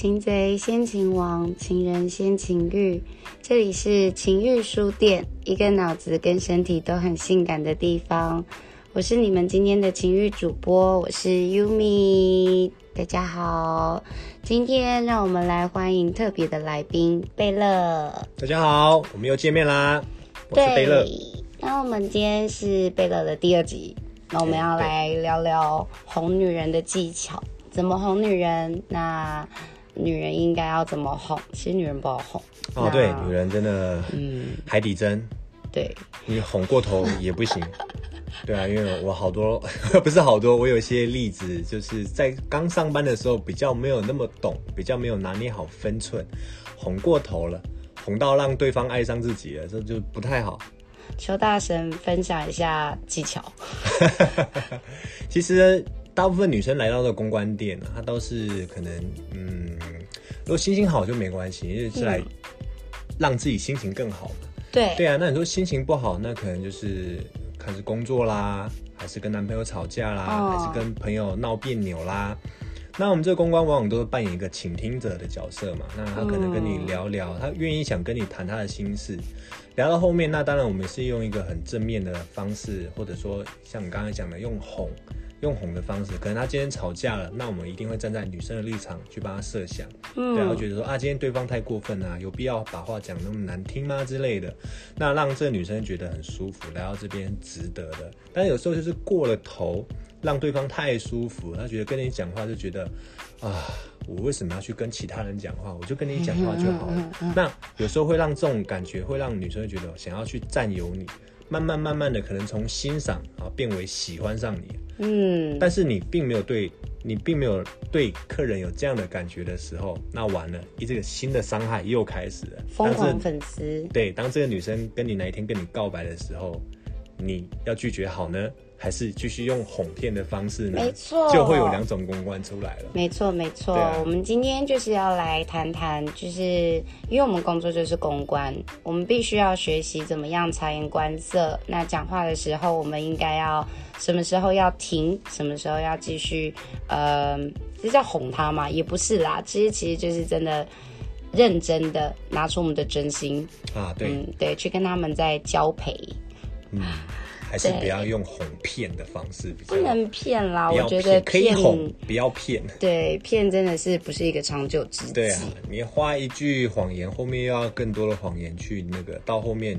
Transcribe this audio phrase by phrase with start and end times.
[0.00, 3.02] 擒贼先擒王，情人先情欲。
[3.42, 8.42] 这里是情欲书店，一个脑子跟身体都很性感的地方。
[8.94, 14.02] 我是你们今天的情欲主播，我是 Yumi，大家好。
[14.42, 18.26] 今天让我们来欢迎特别的来宾贝勒。
[18.38, 20.02] 大家好，我们又见面啦，
[20.48, 21.04] 我是贝勒。
[21.58, 23.94] 那我们今天是贝勒的第二集，
[24.30, 27.38] 那我们要来聊聊哄女人的技巧。
[27.70, 28.82] 怎么哄女人？
[28.88, 29.46] 那
[30.04, 31.38] 女人应该要怎么哄？
[31.52, 32.42] 其实女人不好哄
[32.74, 32.88] 哦。
[32.90, 35.22] 对，女人真的，嗯，海底针。
[35.72, 35.94] 对，
[36.26, 37.62] 你哄过头也不行。
[38.46, 39.62] 对啊，因为我好多
[40.02, 46.26] 不是好多，我有一些例子，就是在刚上班的时候比较没有那么懂，比较没有拿捏好分寸，
[46.76, 47.60] 哄过头了，
[48.04, 50.58] 哄到让对方爱上自己了，这就不太好。
[51.18, 53.44] 邱大神分享一下技巧。
[55.28, 55.84] 其实。
[56.14, 58.92] 大部分女生来到的公关店，她都是可能，
[59.32, 59.78] 嗯，
[60.44, 62.20] 如果心情好就没关系，因为是来
[63.18, 64.48] 让自己心情更好嘛。
[64.72, 67.18] 对对啊，那你说心情不好，那可能就是
[67.58, 72.36] 开始工作啦，还是跟男朋友吵架啦，还是跟朋友闹别扭啦。
[72.98, 75.86] 那我们这个公关往往都是扮演一个倾听者的角色嘛。
[75.96, 79.18] 那他可能跟你聊聊，他愿意想跟你谈他的心事。
[79.76, 84.90] 聊到后面，那当然我们是用一个很正面的方式，或者说像你刚才讲的，用哄。
[85.40, 94.54] 用哄的方式，可能他今天吵架了，那我们一定会站在女生的立场去帮他设想，对，然后觉得说啊，今天对方太过分啊，有必要把话讲那么难听吗之类的，
[94.96, 98.10] 那让这个女生觉得很舒服，来到这边值得的。
[98.32, 99.86] 但有时候就是过了头，
[100.20, 102.84] 让对方太舒服，他觉得跟你讲话就觉得
[103.40, 103.64] 啊，
[104.06, 105.72] 我为什么要去跟其他人讲话？
[105.72, 107.32] 我就跟你讲话就好了。
[107.34, 111.06] 那有时候会让这种感觉会让女生觉得想要去占有你，
[111.50, 114.78] 慢慢慢慢的可能从欣赏啊变为喜欢上你。
[115.02, 116.70] 嗯，但是你并没有对
[117.02, 122.62] 你并没有对客人有这样的感觉的时候，那完了，一这个新的伤害又开始了。
[122.68, 126.60] 疯狂粉丝，对，当这个女生跟你哪一天跟你告白的时候，
[127.16, 128.48] 你要拒绝好呢？
[128.82, 130.80] 还是继续用哄骗的方式呢？
[130.82, 132.86] 没错，就会有两种公关出来了。
[132.94, 133.74] 没错，没错。
[134.00, 141.60] 我们今天就是要来谈谈，就是因为我们工作就是公关，我们必须要学习怎么样察言观色。
[141.66, 143.62] 那讲话的时候，我们应该要
[143.98, 146.54] 什么时候要停，什么时候要继续？
[146.88, 147.38] 呃，
[147.82, 148.70] 这叫哄他嘛？
[148.70, 150.66] 也不是啦，其实其实就是真的
[151.32, 155.94] 认真的拿出我们的真心啊，对，嗯对，去跟他们在交配。
[156.70, 156.80] 嗯。
[157.50, 160.70] 还是不要用哄骗的方式，不能骗啦。
[160.70, 162.62] 我觉得可以哄，不要骗。
[162.78, 165.12] 对，骗真的是不是一个长久之计。
[165.12, 169.76] 对啊，你花一句谎言，后面又要更多的谎言去那个，到后面。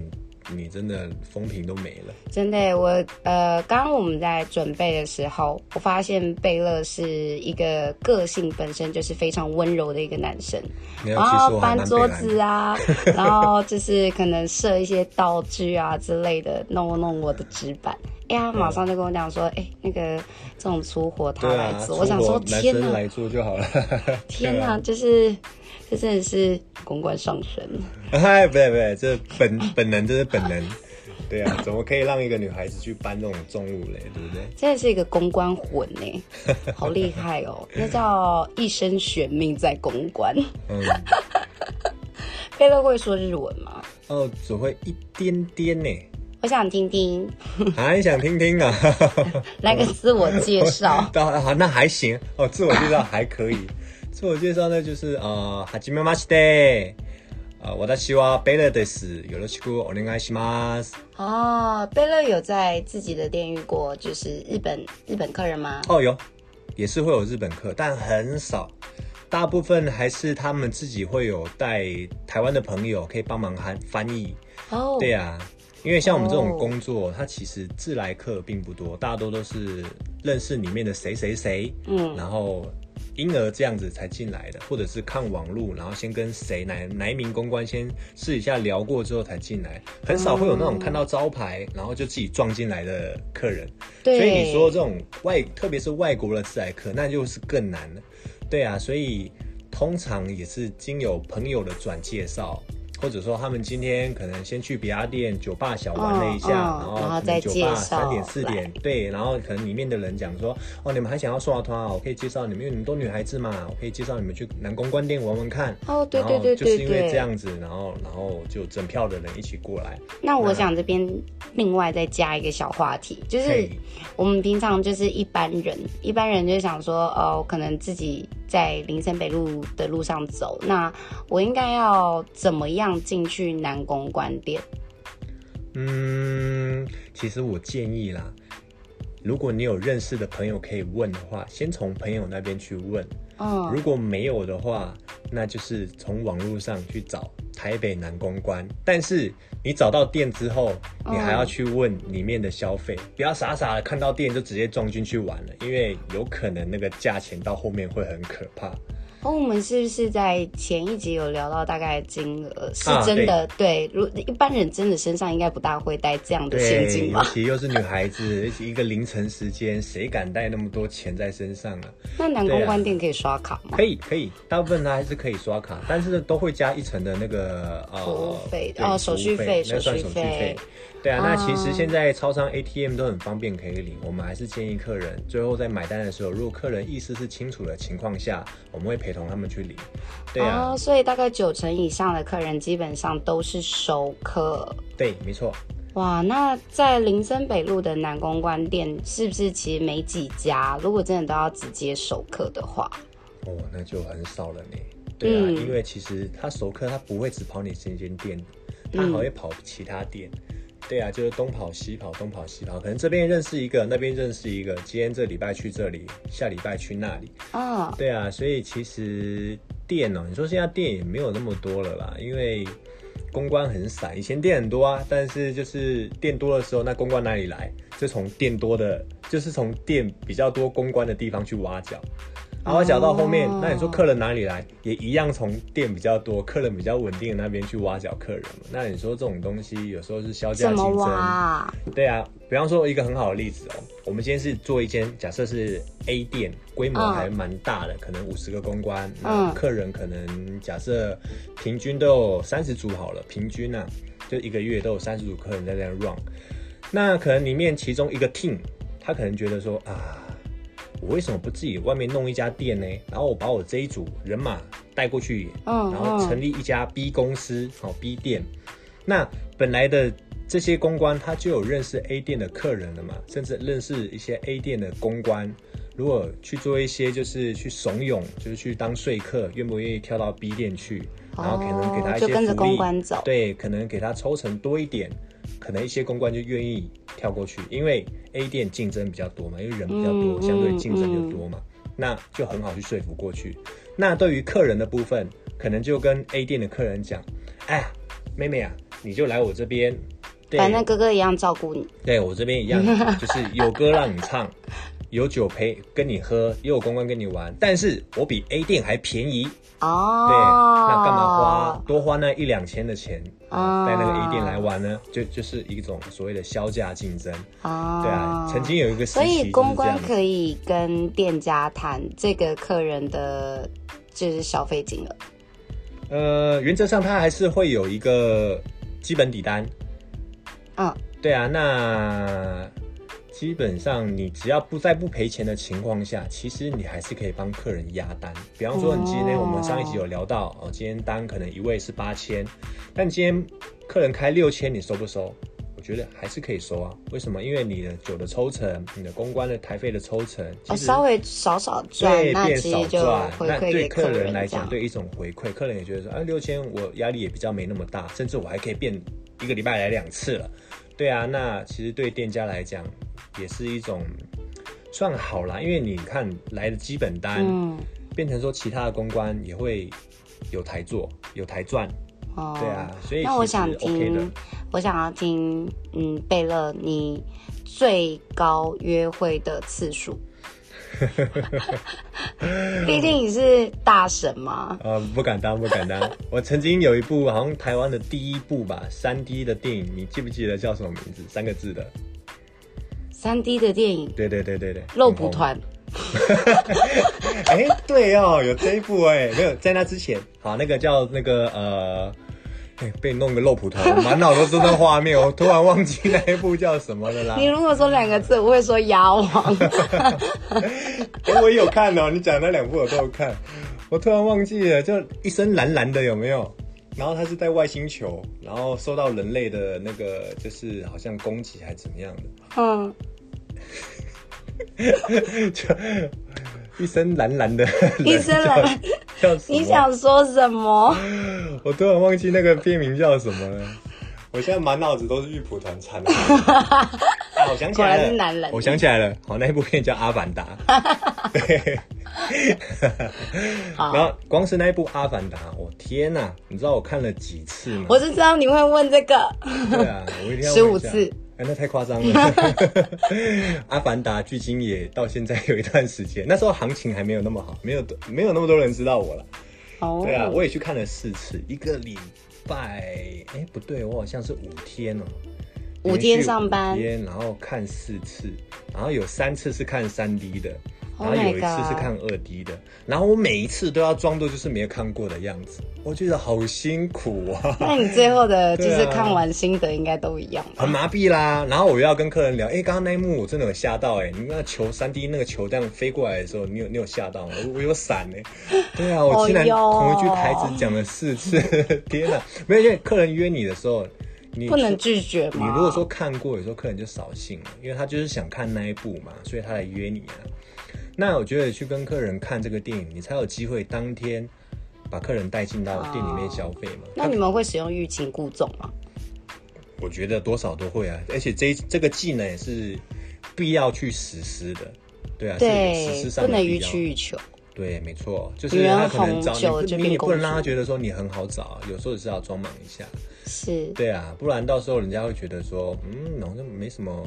[0.56, 2.78] 你真的风评都没了，真的。
[2.78, 2.88] 我
[3.24, 10.62] 呃，刚刚我们在准备的时候，我发现贝勒是一个个性本身就是非常温柔的一个男生，
[11.06, 12.78] 然后搬桌子啊，
[13.16, 17.96] 然后就是可能设一些道具啊之类的，弄弄我的纸板。
[18.30, 20.18] 哎呀，马上就跟我讲说，哎，那个
[20.58, 23.66] 这种粗活他来做，我想说天哪，来做就好了。
[24.30, 25.36] 天哪，就是
[25.92, 27.70] 这真的是公关上身。
[28.18, 30.64] 嗨， 不对不对，这本本能，这是本能。
[31.30, 34.02] 对啊，怎么可以让一个女孩子去搬这种重物嘞？
[34.14, 34.42] 对不对？
[34.56, 36.24] 真的是一个公关魂呢，
[36.74, 37.68] 好厉害哦！
[37.74, 40.34] 那叫一生悬命在公关。
[40.70, 40.82] 嗯。
[42.58, 43.82] 贝勒会说日文吗？
[44.08, 45.90] 哦，只会一点点呢。
[46.42, 47.30] 我想听听，
[47.76, 48.74] 还想听听啊！
[49.62, 51.02] 来个自我介绍。
[51.14, 52.48] 好，那还行哦。
[52.48, 53.58] 自我介绍还可以。
[54.11, 56.95] 自我介绍呢，就是呃，はじめまして。
[57.61, 60.93] 呃，我的希望贝勒的是有了しくお願いします。
[61.17, 65.83] 哦，贝勒有在自己的店遇过，就是日本日本客人吗？
[65.89, 66.17] 哦，有，
[66.77, 68.71] 也是会有日本客，但很少，
[69.29, 71.87] 大部分还是他们自己会有带
[72.27, 74.37] 台湾的朋友可以帮忙翻翻译。
[74.71, 75.39] 哦，对呀。
[75.83, 79.85] 因为像我们这种工作，它其实自来客并不多，大多都是
[80.25, 82.67] 认识里面的谁谁谁，嗯，然后
[83.16, 93.70] 因而这样子才进来的，或者是看网路，然后先跟谁哪哪一名公关先试一下聊过之后才进来，很少会有那种看到招牌然后就自己撞进来的客人。
[94.04, 98.02] 对，所以你说这种外，特别是外国的自来客，那就是更难了。
[98.50, 99.32] 对啊，所以
[99.70, 102.62] 通常也是经有朋友的转介绍。
[103.02, 111.92] 或者说他们今天可能先去比亚店酒吧小玩了一下，然后再酒吧三点四点，对，然后可能里面的人讲说，哦，你们还想要刷团啊？
[111.92, 115.76] 我可以介绍你们，因为你们都女孩子嘛，我可以介绍你们去南宫关店玩玩看。
[115.88, 119.98] 哦，对对对对对，就是因为这样子，然后然后就整票的人一起过来。
[120.22, 121.10] 那我想这边
[121.56, 123.68] 另外再加一个小话题，就是
[124.16, 128.30] 我们平常就是一般人，一般人就想说，哦，可能自己。
[128.52, 130.92] 在林森北路的路上走，那
[131.30, 134.62] 我应该要怎么样进去南宫关店？
[135.76, 138.22] 嗯，其实我建议啦，
[139.24, 143.08] 如果你有认识的朋友可以问的话，先从朋友那边去问。
[143.74, 144.94] 如果没有的话，
[145.32, 148.68] 那就是从网络上去找台北南公关。
[148.86, 149.34] 但是
[149.64, 150.74] 你找到店之后，
[151.06, 158.74] 你还要去问里面的消费，不要傻傻的看到店就直接撞进去玩了，因为有可能那个价钱到后面会很可怕。
[159.24, 163.48] 哦，我们是不是在前一集有聊到大概金额是啊真的？
[163.56, 167.30] 对，如一般人真的身上应该不大会带这样的现对，尤金吧？
[167.32, 171.94] 其又是女孩子，而且一个凌晨时间，谁敢带那么多钱在身上啊？
[172.18, 173.78] 那南公关店可以刷卡吗？
[173.78, 180.56] 可以，可以，大部分呢还是可以刷卡，但是都会加一层的那个呃服务费对哦手续费那算手续费费。
[181.04, 189.76] 对啊，那其实哦现在超商 ATM 都很方便可以领，我们还是建议客人最后在买单的时候，如果客人意思是清楚的情况下，我们会陪同他们去领。
[190.34, 194.76] 对啊，哦，所以大概九成以上的客人基本上都是熟客。
[194.98, 195.54] 对，没错。
[195.96, 200.80] 哇，那在林森北路的南公关店是不是其实没几家？
[200.82, 202.90] 如果真的都要直接熟客的话，
[203.46, 204.78] 哦，那就很少了呢。
[205.20, 208.42] 对啊，嗯因为其实他熟客他不会只跑你这间店，
[208.94, 210.32] 他还会跑其他店。
[210.92, 217.32] 对啊，就是东跑西跑，东跑西跑，可能这边认识一个，那边认识一个，今天这礼拜去这里，下礼拜去那里。
[217.52, 219.58] 啊，对啊，所以其实
[219.88, 222.68] 店哦，你说现在店也没有那么多了啦，因为
[223.32, 224.20] 公关很散。
[224.20, 227.72] 以前店很多啊，但是就是店多的时候，那公关哪里来？
[227.98, 232.02] 就从店多的，就是从店比较多公关的地方去挖角。
[232.64, 234.64] 然后挖角到后面，哦那你说客人哪里来？
[234.84, 238.66] 也一样从店比较多、客人比较稳定的那边去挖角客人嘛。
[238.72, 241.74] 那你说这种东西有时候是销价竞争，挖啊？
[241.96, 243.74] 对啊，比方说一个很好的例子哦，
[244.06, 251.18] 我们今天是做一间，假设是 A 店，规模嗯还蛮大的，可能五十个公关，那嗯客人可能假设
[251.64, 253.84] 平均都有三十组好了，平均啊，
[254.30, 256.16] 就一个月都有三十组客人在这样 run，
[256.92, 258.58] 那可能里面其中一个 team，
[259.00, 260.18] 他可能觉得说啊。
[261.02, 262.86] 我为什么不自己外面弄一家店呢？
[263.10, 264.62] 然后我把我这一组人马
[264.94, 268.44] 带过去，嗯然后成立一家 B 公司，好 B 店。
[269.04, 270.12] 那本来的
[270.48, 275.54] 这些公关他就有认识 A 店的客人了嘛，甚至认识一些 A 店的公关。
[275.98, 281.04] 如果去做一些就是去怂恿，就是去当说客，愿不愿意跳到 B 店去？
[281.36, 285.10] 然后可能给他一些哦就跟着福利公关走对，可能给他抽成多一点，
[285.62, 291.60] 可能一些公关就愿意跳过去，因为 A 店竞争比较多嘛，因为人比较多，嗯相对竞争就多嘛，
[291.96, 293.56] 那就很好去说服过去。
[293.96, 297.24] 那对于客人的部分，可能就跟 A 店的客人讲，
[297.68, 297.92] 哎呀，
[298.36, 298.72] 妹妹啊，
[299.04, 299.96] 你就来我这边，
[300.50, 301.88] 对，反正哥哥一样照顾你。
[302.04, 302.84] 对我这边一样，
[303.20, 304.50] 就是有歌让你唱，
[305.12, 309.46] 有酒陪跟你喝，也有公关跟你玩，但是我比 A 店还便宜，
[309.80, 310.36] 哦，对，
[310.88, 315.00] 那干嘛花多花那一两千的钱啊，哦带那个 A 店来玩呢？
[315.12, 320.00] 就就是一种所谓的销价竞争，哦，对啊，曾经有一个时所以公关。
[320.08, 323.70] 可以跟店家谈这个客人的
[324.14, 325.16] 就是消费金额。
[326.10, 328.60] 呃，原则上它还是会有一个
[329.02, 329.66] 基本底单，
[330.76, 332.66] 嗯，对啊，那
[333.42, 338.32] 基本上你只要不在不赔钱的情况下，其实你还是可以帮客人压单。
[338.56, 342.46] 比方说，你今天哦我们上一集有聊到哦，今天单可能一位是八千，
[342.94, 343.44] 但今天
[343.88, 345.34] 客人开六千，你收不收？
[345.76, 346.96] 我觉得还是可以收啊。
[347.10, 347.42] 为什么？
[347.42, 353.32] 因为你的酒的抽成，你的公关的台费的抽成，哦，其实稍微少少赚，对，那变少赚。
[353.32, 354.70] 回那对客客人来讲，。
[354.70, 359.02] 对一种回馈，客人也觉得说，啊，六千我压力也比较没那么大，甚至我还可以变
[359.42, 360.48] 一个礼拜来两次了。
[360.96, 362.86] 对啊，那其实对店家来讲，
[363.40, 364.04] 也是一种
[364.92, 367.78] 算好啦，因为你看来的基本单，嗯，
[368.16, 369.90] 变成说其他的公关也会
[370.52, 371.88] 有台做，有台赚。
[372.36, 374.32] 哦，对啊，所以那我想听，。
[374.72, 377.22] 我想要听，嗯，贝勒，你
[377.66, 380.18] 最高约会的次数？
[382.86, 384.78] 毕竟你是大神嘛。
[384.82, 386.00] 呃，不敢当，不敢当。
[386.32, 391.24] 我曾经有一部好像台湾的第一部吧，三 D 的电影，你记不记得叫什么名字？
[391.28, 391.86] 三个字的。
[393.22, 395.12] 三 D 的电影对对对对对，《肉。
[395.12, 395.56] 蒲团》
[397.52, 402.12] 哎、对哦，有这一部哎，没有在那之前，好，那个叫那个呃，
[402.78, 407.36] 哎被弄个肉蒲团，我满脑都是那画面，我突然忘记那一部叫什么了啦。
[407.38, 409.58] 你如果说两个字，我会说鸭王。
[410.50, 413.36] 哎 我也有看哦，你讲那两部我都有看，
[413.90, 416.52] 我突然忘记了，就一身蓝蓝的有没有？
[416.98, 422.24] 然后他是在外星球，然后受到人类的那个就是好像攻击还怎么样的，
[422.58, 422.94] 嗯，
[425.54, 425.76] 就
[426.78, 427.68] 一身蓝蓝的，
[428.06, 428.80] 一身蓝？
[429.48, 430.96] 你想说什么？
[431.64, 433.62] 我突然忘记那个片名叫什么了。
[434.32, 440.48] 我现在满脑子都是玉蒲团餐我想起果来了，是男人我想起来了，好，那一部片叫《阿凡达》。
[441.34, 441.78] 对。
[443.76, 446.34] 好然后光是那一部《阿凡达》，我天哪！
[446.48, 447.88] 你知道我看了几次吗？
[447.90, 449.16] 我是知道你会问这个，
[449.70, 451.14] 对啊，我一定要15问一下次。
[451.42, 452.34] 哎，那太夸张了。
[453.70, 459.26] 阿凡达距今也到现在有一段时间，那时候行情还没有那么好，没有没有那么多人知道我了。
[459.80, 461.98] 哦，对啊，我也去看了四次，一个礼
[462.48, 465.04] 拜，哎，不对，我好像是五天哦、
[465.82, 468.30] 五天上班五天，然后看四次，
[468.72, 470.58] 然后有三次是看三 D 的，Oh
[471.00, 472.54] 然后有一次是看二 D 的，
[472.86, 477.58] 然后我每一次都要装作就是没有看过的样子，我觉得好辛苦啊。
[477.60, 480.70] 那你最后的 就是看完心得应该都一样吧很？
[480.70, 487.34] 麻痹啦，然后我又要跟客人聊，哎、刚刚那一幕我真的有吓到、哎，你那球三 D 那个球这样飞过来的时候，你有你有吓到吗？
[487.46, 488.24] 我我有闪哎、
[488.78, 491.40] 对啊，我竟然同一句台词讲了四次，
[491.90, 492.22] 天哪！
[492.46, 493.88] 没有，因为客人约你的时候，
[494.34, 495.44] 你不能拒绝你？
[495.44, 500.22] 如果说看过，有时候客人就扫兴了，因为他就是想看那一部嘛，所以他来约你啊。
[501.02, 504.30] 那我觉得去跟客人看这个电影，你才有机会当天
[504.88, 506.84] 把客人带进到店里面消费嘛。
[506.96, 508.70] 那你们会使用欲擒故纵吗？
[509.82, 512.78] 我觉得多少都会啊，而且这一这个技能也是
[513.36, 514.72] 必要去实施的，
[515.18, 517.18] 对啊，对实施，上不能予取予求。
[517.56, 522.86] 对，没错，就是他可能找你，你也不能让他觉得说你很好找啊，有时候也是要装忙一下，
[523.26, 527.04] 是，对啊，不然到时候人家会觉得说，嗯，好像没什么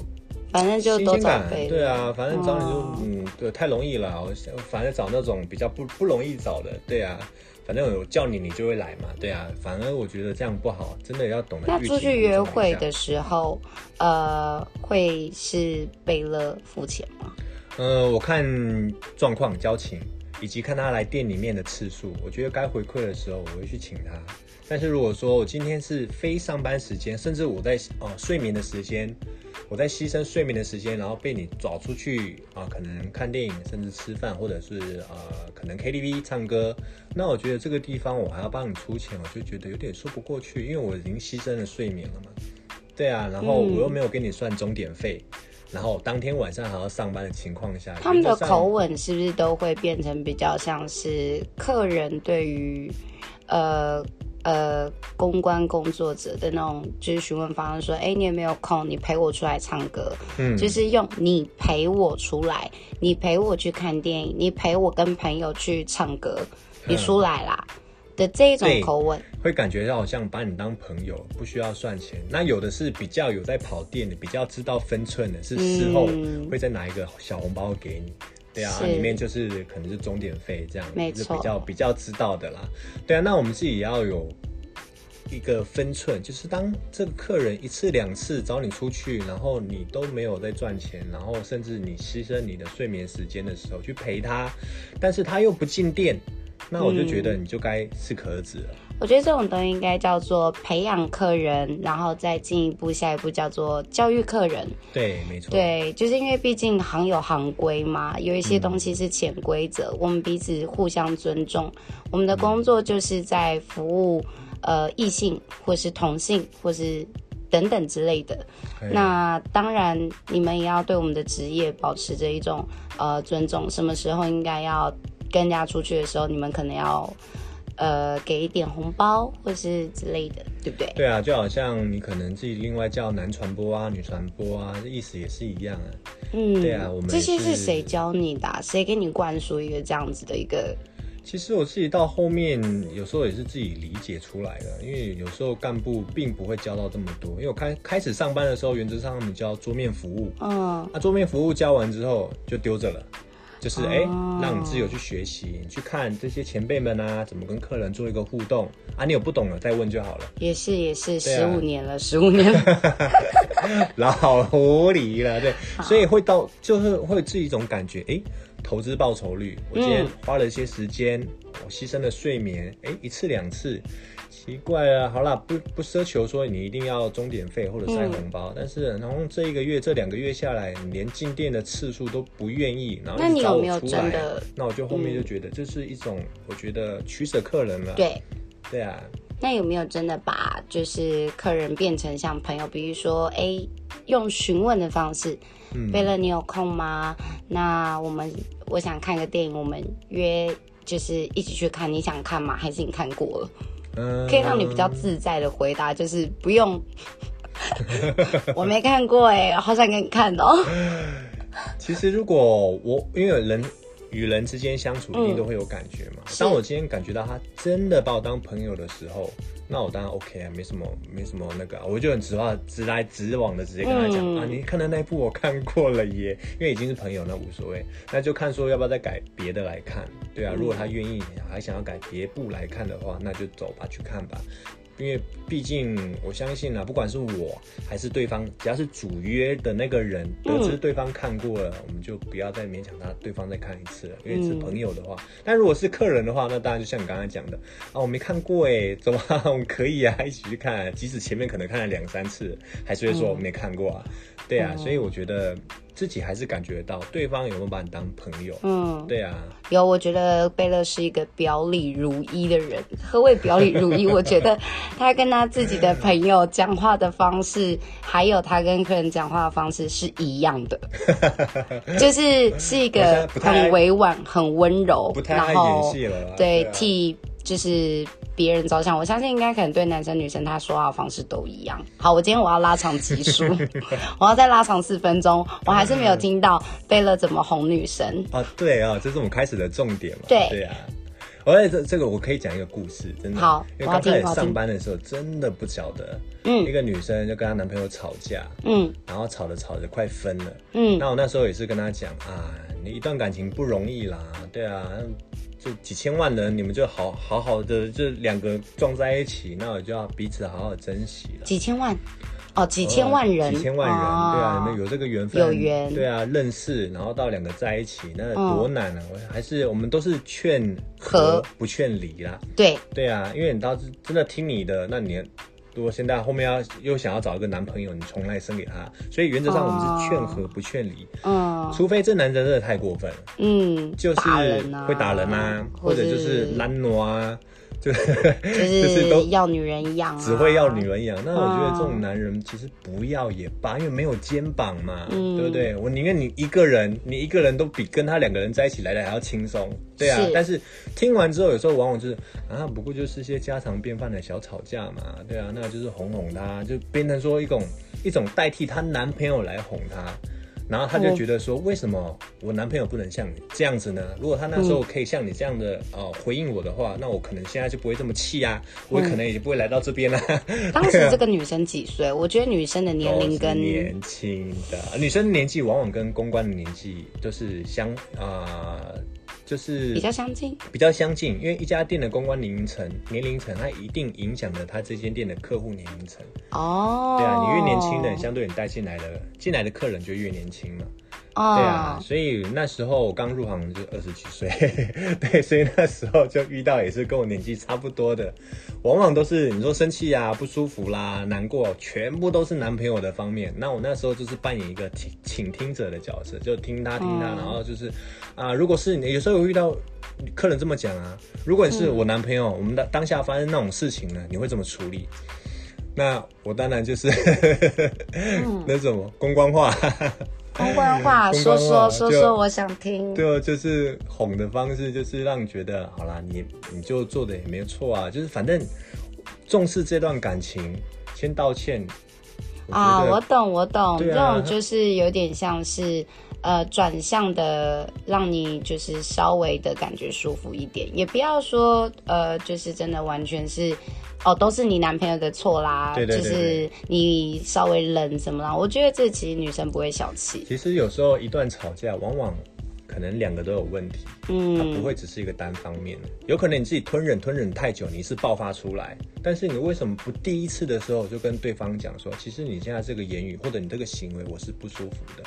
[0.55, 4.23] 反正就多新鲜感，对啊，反正找你就、哦嗯，对，太容易了。
[4.23, 7.19] 我想反正找那种比较不不容易找的，对啊，
[7.67, 9.49] 反正我叫你你就会来嘛，对啊。
[9.61, 13.61] 反而我觉得这样不好，真的要懂得那出去约会的时候，
[13.99, 17.33] 呃，会是贝勒付钱吗？
[17.77, 18.45] 呃，我看
[19.17, 19.99] 状况、交情，
[20.45, 24.23] 以及看他来店里面的次数，我觉得该回馈的时候，我会去请他。
[24.69, 29.15] 但是如果说我今天是非上班时间，甚至我在哦、睡眠的时间，
[29.71, 36.77] 我在牺牲睡眠的时间，然后被你找出去啊、可能看电影，甚至吃饭，或者是呃，可能 KTV 唱歌，
[37.15, 42.31] 那我觉得这个地方我还要帮你出钱，我就觉得有点说不过去，因为我已经牺牲了睡眠了嘛。
[42.95, 45.25] 对啊，然后我又没有给你算钟点费，
[45.75, 52.89] 然后当天晚上还要上班的情况下，他们的口吻是不是都会变成比较像是客人对于
[53.49, 54.01] 呃
[54.45, 58.89] 呃公关工作者的那种就是询问方式，说，哎，你有没有空？
[58.89, 60.57] 你陪我出来唱歌，嗯。
[60.57, 66.39] 就是用你陪我出来，你陪我去看电影，你陪我跟朋友去唱歌，
[66.87, 67.67] 你出来啦
[68.17, 69.21] 的这一种口吻。
[69.43, 72.21] 会感觉到好像把你当朋友，不需要算钱。
[72.31, 78.13] 那有的是比较有在跑店的，比较知道分寸的，是事后嗯会再拿一个小红包给你。
[78.55, 82.61] 对啊，里面就是可能是钟点费这样，没错就是比较比较知道的啦。
[83.07, 84.29] 对啊，那我们自己也要有
[85.29, 94.49] 一个分寸，就是当这个客人一次两次找你出去，然后你都没有在赚钱，然后甚至你牺牲你的睡眠时间的时候去陪他，
[95.01, 96.17] 但是他又不进店，
[96.71, 98.65] 那我就觉得你就该适可而止了。
[99.01, 104.67] 我觉得这种东西应该叫做培养客人，然后再进一步，下一步叫做教育客人。
[104.93, 105.51] 对，没错。
[105.51, 111.71] 对，就是因为毕竟行有行规嘛，有一些东西是潜规则，我们彼此互相尊重。
[112.13, 114.25] 我们的工作就是在服务
[114.61, 117.05] 呃异性，或是同性，或是
[117.51, 118.47] 等等之类的。
[118.81, 122.65] 哎那当然，你们也要对我们的职业保持着一种
[122.97, 123.69] 呃尊重。
[123.69, 124.95] 什么时候应该要
[125.35, 127.13] 跟人家出去的时候，你们可能要
[127.75, 130.93] 呃给一点红包，或是之类的，对不对？
[130.95, 135.91] 对啊，就好像你可能自己另外叫男传播啊、女传播啊，这意思也是一样啊。
[136.33, 140.73] 嗯，对啊我们这些是是谁教你的啊、谁给你灌输一个这样子的一个？
[141.25, 142.63] 其实我自己到后面
[142.95, 147.31] 有时候也是自己理解出来的，因为有时候干部并不会教到这么多。
[147.33, 153.03] 因为我开开始上班的时候，原则上他们教桌面服务，嗯，那桌面服务教完之后就丢着了，
[153.65, 158.69] 就是哎、哦让你自由去学习，你去看这些前辈们啊，怎么跟客人做一个互动。
[158.95, 160.31] 啊，你有不懂的再问就好了。
[160.39, 162.53] 也是也是，对十啊五年了，十五年。
[162.53, 162.63] 了，
[163.97, 168.21] 老狐狸了，对，所以会到就是会是一种感觉，哎、
[168.63, 170.09] 投资报酬率，我今天嗯。
[170.27, 171.27] 花了一些时间，
[171.65, 173.81] 我牺牲了睡眠，哎、一次两次，
[174.45, 188.21] 奇怪啊，好啦，不不奢求说你一定要钟点费或者塞红包，但是然后这一个月这两个月下来，你连进店的次数都不愿意，然后那你有没有真的嗯那我就后面就觉得这是一种，我觉得取舍客人了，对。
[188.71, 189.03] 对啊，
[189.41, 192.67] 那有没有真的把就是客人变成像朋友？
[192.67, 193.59] 比如说，哎，
[194.07, 195.39] 用询问的方式，
[195.93, 197.15] 贝勒，你有空吗？
[197.47, 198.31] 那我们
[198.67, 202.57] 我想看个电影，我们约就是一起去看，你想看吗？
[202.57, 203.51] 还是你看过了？
[203.97, 206.83] 嗯，可以让你比较自在的回答，就是不用。
[208.57, 210.65] 我没看过哎，好想给你看哦。
[211.79, 213.63] 其实如果我因为人
[214.15, 216.23] 与人之间相处一定都会有感觉嘛。
[216.39, 219.31] 当我今天感觉到他真的把我当朋友的时候，
[219.67, 230.05] 那我当然 OK 啊，没什么没什么那个，我就很直话直来直往的直接跟他讲啊，你看的那部我看过了耶，因为已经是朋友，那无所谓，那就看说要不要再改别的来看。
[230.35, 234.41] 对啊，如果他愿意还想要改别部来看的话，那就走吧，去看吧。
[234.99, 244.17] 因为毕竟我相信啊，不管是我还是对方，只要是主约的那个人得知对方看过了，我们就不要再勉强他，对方再看一次了。
[244.25, 247.59] 因为是朋友的话，但如果是客人的话，那当然就像你刚才讲的
[247.93, 254.05] 啊，我没看过哎，怎么 我们可以啊，一起去看，即使前面可能看了两三次，还是会说我没看过啊。
[254.49, 255.57] 对啊，所以我觉得。
[255.97, 258.53] 自己还是感觉到对方有没有把你当朋友？
[258.65, 259.33] 嗯，对啊，
[259.69, 259.87] 有。
[259.87, 262.83] 我觉得贝勒是一个表里如一的人。
[263.01, 264.05] 何谓表里如一？
[264.05, 264.59] 我觉得
[264.99, 270.81] 他跟他自己的朋友讲话的方式，还有他跟客人讲话的方式是一样的，
[271.97, 276.35] 就是是一个很委婉、很温柔，不太爱演戏了。
[276.37, 278.05] 对，替就是。
[278.37, 281.81] 别人着想，我相信应该可能对男生女生他说话的方式都一样。
[281.97, 283.45] 好，我今天我要拉长集数，
[284.19, 288.45] 我要再拉长四分钟，我还是没有听到贝勒怎么哄女生啊？
[288.57, 290.25] 对啊，这是我们开始的重点嘛。
[290.29, 290.75] 对对啊，
[291.45, 302.51] 而且这这个我可以讲一个故事，真的好，因为刚开始上班的时候真的不晓得，嗯，一个女生就跟她男朋友吵架，嗯，然后吵着吵着快分了，嗯，那我那时候也是跟她讲啊，
[302.83, 304.19] 你一段感情不容易啦，
[304.53, 304.85] 对啊。
[305.65, 311.45] 就几千万人，你们就好好好的，就两个撞在一起，那我就要彼此好好珍惜了。
[311.47, 311.97] 几千万，
[312.55, 319.03] 哦，几千万人，几千万人，对啊，你们有这个缘分，有缘，对啊，认识，然后到两个在一起，那多难啊！
[319.11, 322.39] 我还是我们都是劝和不劝离啦。
[322.55, 325.23] 对，对啊，因为你倒是真的听你的，那你。
[325.75, 331.07] 如果现在后面要又想要找一个男朋友，你重来生给他，所以原则上我们是劝和不劝离。
[331.25, 334.21] 嗯，除非这男人真的太过分了，嗯，就是
[334.87, 337.39] 会打人啊，或者就是拦挪啊。
[337.85, 337.93] 就
[338.43, 341.23] 就是都要女人养，只会要女人养。
[341.23, 345.77] 那我觉得这种男人其实不要也罢，因为没有肩膀嘛，对不对？
[345.77, 349.69] 我宁愿你一个人，你一个人都比跟他两个人在一起来的还要轻松，
[349.99, 350.19] 对啊。
[350.33, 350.59] 但是
[350.97, 352.15] 听完之后，有时候往往就是
[352.49, 357.63] 啊，不过就是些家常便饭的小吵架嘛，对啊，那就是哄哄他，就变成说一种
[358.03, 360.11] 一种代替她男朋友来哄她。
[360.69, 364.03] 然后他就觉得说，为什么我男朋友不能像你这样子呢？
[364.21, 370.19] 如果他那时候可以像你这样的呃回应我的话，那我可能现在就不会这么气啊，我可能也不会来到这边了。
[370.73, 372.11] 当时这个女生几岁？
[372.11, 378.94] 我觉得女生的年龄 跟年轻的女生年纪往往跟公关的年纪都是相啊。
[379.45, 386.25] 就是比较相近，比较相近，因为一家店的公关年龄层，年龄层它一定影响了它这间店的客户年龄层。
[386.51, 390.85] 哦，对啊，你越年轻的，相对你带进来的进来的客人就越年轻嘛。
[391.35, 394.49] 对啊，所以那时候我刚入行就二十几岁，
[395.19, 398.33] 对，所以那时候就遇到也是跟我年纪差不多的，
[398.83, 403.53] 往往都是你说生气啊、不舒服啦、难过，全部都是男朋友的方面。
[403.57, 407.91] 那我那时候就是扮演一个倾倾听者的角色，就听他听他，然后就是
[408.37, 409.77] 啊，如果是你有时候有遇到
[410.37, 415.09] 客人这么讲啊，如果你是我男朋友，我们的当下发生那种事情呢，你会怎么处理？
[415.97, 417.09] 那我当然就是
[418.67, 419.77] 那种公关话。
[420.57, 423.13] 公关话，说说说说，我想听。
[423.13, 428.65] 对，就是哄的方式，就是让你觉得好啦，你你就做的也没有错啊，就是反正
[429.49, 430.77] 重视这段感情，
[431.15, 431.85] 先道歉。
[432.71, 436.07] 啊，我懂，我懂，这种就是有点像是
[436.45, 443.77] 呃转向的，让你就是稍微的感觉舒服一点，也不要说呃就是真的完全是。
[444.27, 448.57] 哦，都是你男朋友的错啦，就是你稍微冷什么啦。
[448.57, 450.43] 我觉得这其实女生不会小气。
[450.49, 452.35] 其实有时候一段吵架，往往
[452.87, 456.09] 可能两个都有问题，嗯，它不会只是一个单方面的。
[456.27, 465.25] 有可能你自己吞忍吞忍太久，你是爆发出来，但是你为什么不第一次的时候就跟对方讲说，其实你现在这个言语或者你这个行为我是不舒服的，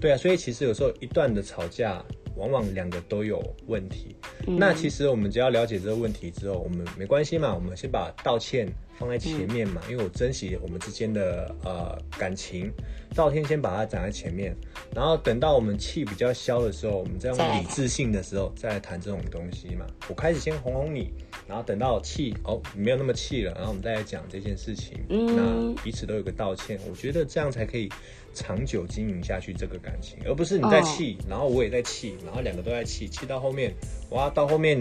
[0.00, 0.16] 对啊。
[0.16, 2.04] 所以其实有时候一段的吵架。
[2.36, 4.14] 往往两个都有问题。
[4.46, 12.70] 那其实我们只要了解这个问题之后，我们没关系嘛，我们先把道歉放在前面嘛，因为我珍惜我们之间的呃感情，
[13.14, 14.54] 道歉先把它讲在前面，
[14.94, 19.86] 然后等到我们气比较消的时候，我们再用理智性的时候再来谈这种东西嘛。
[20.08, 21.10] 我开始先哄哄你，
[21.46, 27.88] 然后等到气哦没有那么气了，然后我们再来讲这件事情，嗯那彼此都有个道歉，我觉得这样才可以。
[28.38, 33.74] 长久经营下去这个感情，而不是你在气，然后我也在气，然后两个都在气，气到后面，
[34.10, 34.78] 哇，到后面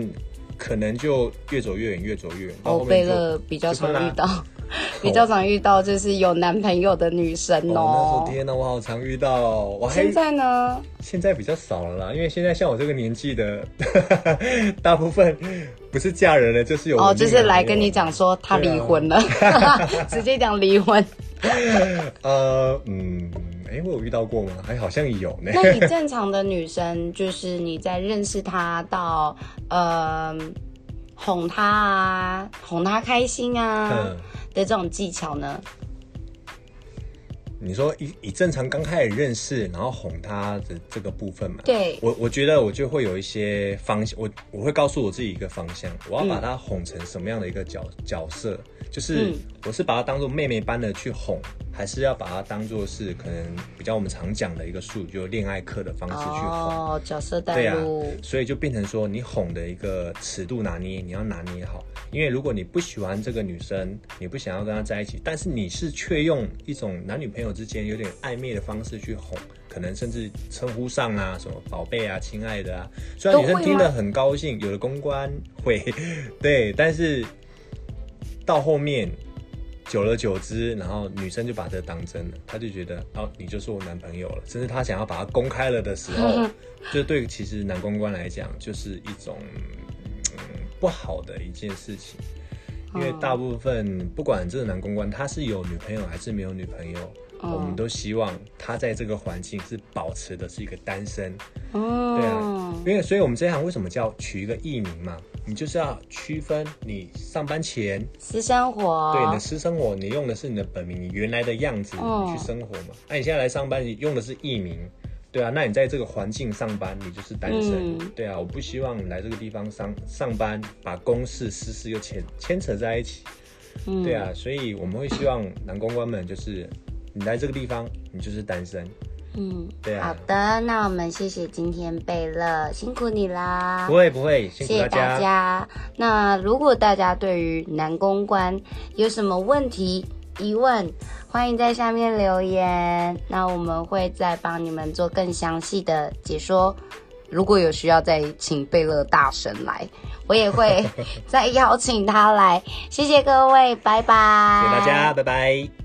[0.57, 2.55] 可能就越走越远，越走越远。
[2.63, 4.27] 欧贝勒比较常遇到，
[5.01, 8.25] 比较常遇到就是有男朋友的女生哦。
[8.29, 9.63] 天哪，我好常遇到。
[9.65, 10.81] 我现在呢？
[11.01, 13.63] 现在比较少了啦，因为现在像我这个年纪的，
[14.81, 15.37] 大部分
[15.91, 19.21] 不是嫁人了，就是有哦，就是来跟你讲说他离婚了，
[20.09, 21.03] 直接讲离婚。
[22.21, 23.31] 呃，嗯。
[23.67, 24.51] 哎，我有遇到过吗？
[24.69, 25.51] 哎，好像有呢。
[25.53, 29.35] 那你正常的女生，就是你在认识她到
[29.69, 30.33] 呃
[31.15, 33.89] 哄他啊，哄他开心啊
[34.53, 35.59] 的这种技巧呢？
[37.57, 41.63] 你说以以正常刚开始认识，然后哄他的这个部分嘛？
[41.65, 48.59] 对，我我觉得我就会有一些方向，我我会告诉我自己一个方向，我要把他哄成什么样的一个角角色。
[48.95, 49.33] 就是
[49.65, 51.37] 我是把她当做妹妹般的去哄，
[51.69, 56.49] 还是要把她当做是可能比较我们常讲的一个术语，就恋爱课的方式去哄。
[56.49, 58.09] 哦，角色代入。
[58.23, 61.83] 所以就变成说，你哄的一个尺度拿捏，你要拿捏好。
[62.09, 75.29] 因为如果你不喜欢这个女生，你不想要跟她在一起，但是你是却用一种男女朋友之间有点暧昧的方式去哄，可能甚至称呼上啊，什么宝贝啊、亲爱的啊，虽然女生听得很高兴，有的公关
[75.61, 75.83] 会，
[76.39, 77.25] 对，但是。
[78.45, 79.09] 到后面，
[79.89, 84.43] 久而久之，然后女生就把这当真了，她就觉得哦，你就是我男朋友了。
[84.45, 86.47] 甚至她想要把它公开了的时候，
[86.93, 89.37] 就对其实男公关来讲，就是一种
[90.79, 92.19] 不好的一件事情。
[92.93, 101.35] 因为大部分不管这个男公关他是有女朋友还是没有女朋友，我们都希望他在这个环境是保持的是一个单身。
[101.73, 105.17] 哦，对啊，因为所以我们这行为什么叫取一个艺名嘛？
[105.47, 112.95] 你就是要区分你上班前私生活，对你的私生活，你用的是你的本名，你原来的样子去生活嘛？
[113.07, 114.79] 那你现在来上班，你用的是艺名，
[115.31, 115.51] 对啊？
[115.53, 118.39] 那你在这个环境上班，你就是单身，对啊？
[118.39, 123.23] 我不希望你来这个地方上上班，把公事私事又牵牵扯在一起，
[124.03, 124.31] 对啊？
[124.33, 126.67] 所以我们会希望男公关们，就是
[127.13, 128.87] 你来这个地方，你就是单身。
[129.37, 130.07] 嗯，对啊。
[130.07, 133.85] 好的，那我们谢谢今天贝勒，辛苦你啦。
[133.87, 135.67] 不会不会，谢谢大家。
[135.97, 138.59] 那如果大家对于男公关
[138.95, 140.05] 有什么问题
[140.39, 140.91] 疑问，
[141.27, 146.75] 欢迎在下面留言，那我们会再帮你们做更详细的解说。
[147.29, 149.85] 如果有需要，再请贝勒大神来，
[150.27, 150.85] 我也会
[151.27, 152.61] 再邀请他来。
[152.89, 154.63] 谢谢各位，拜拜。
[154.63, 155.84] 谢谢大家，拜拜。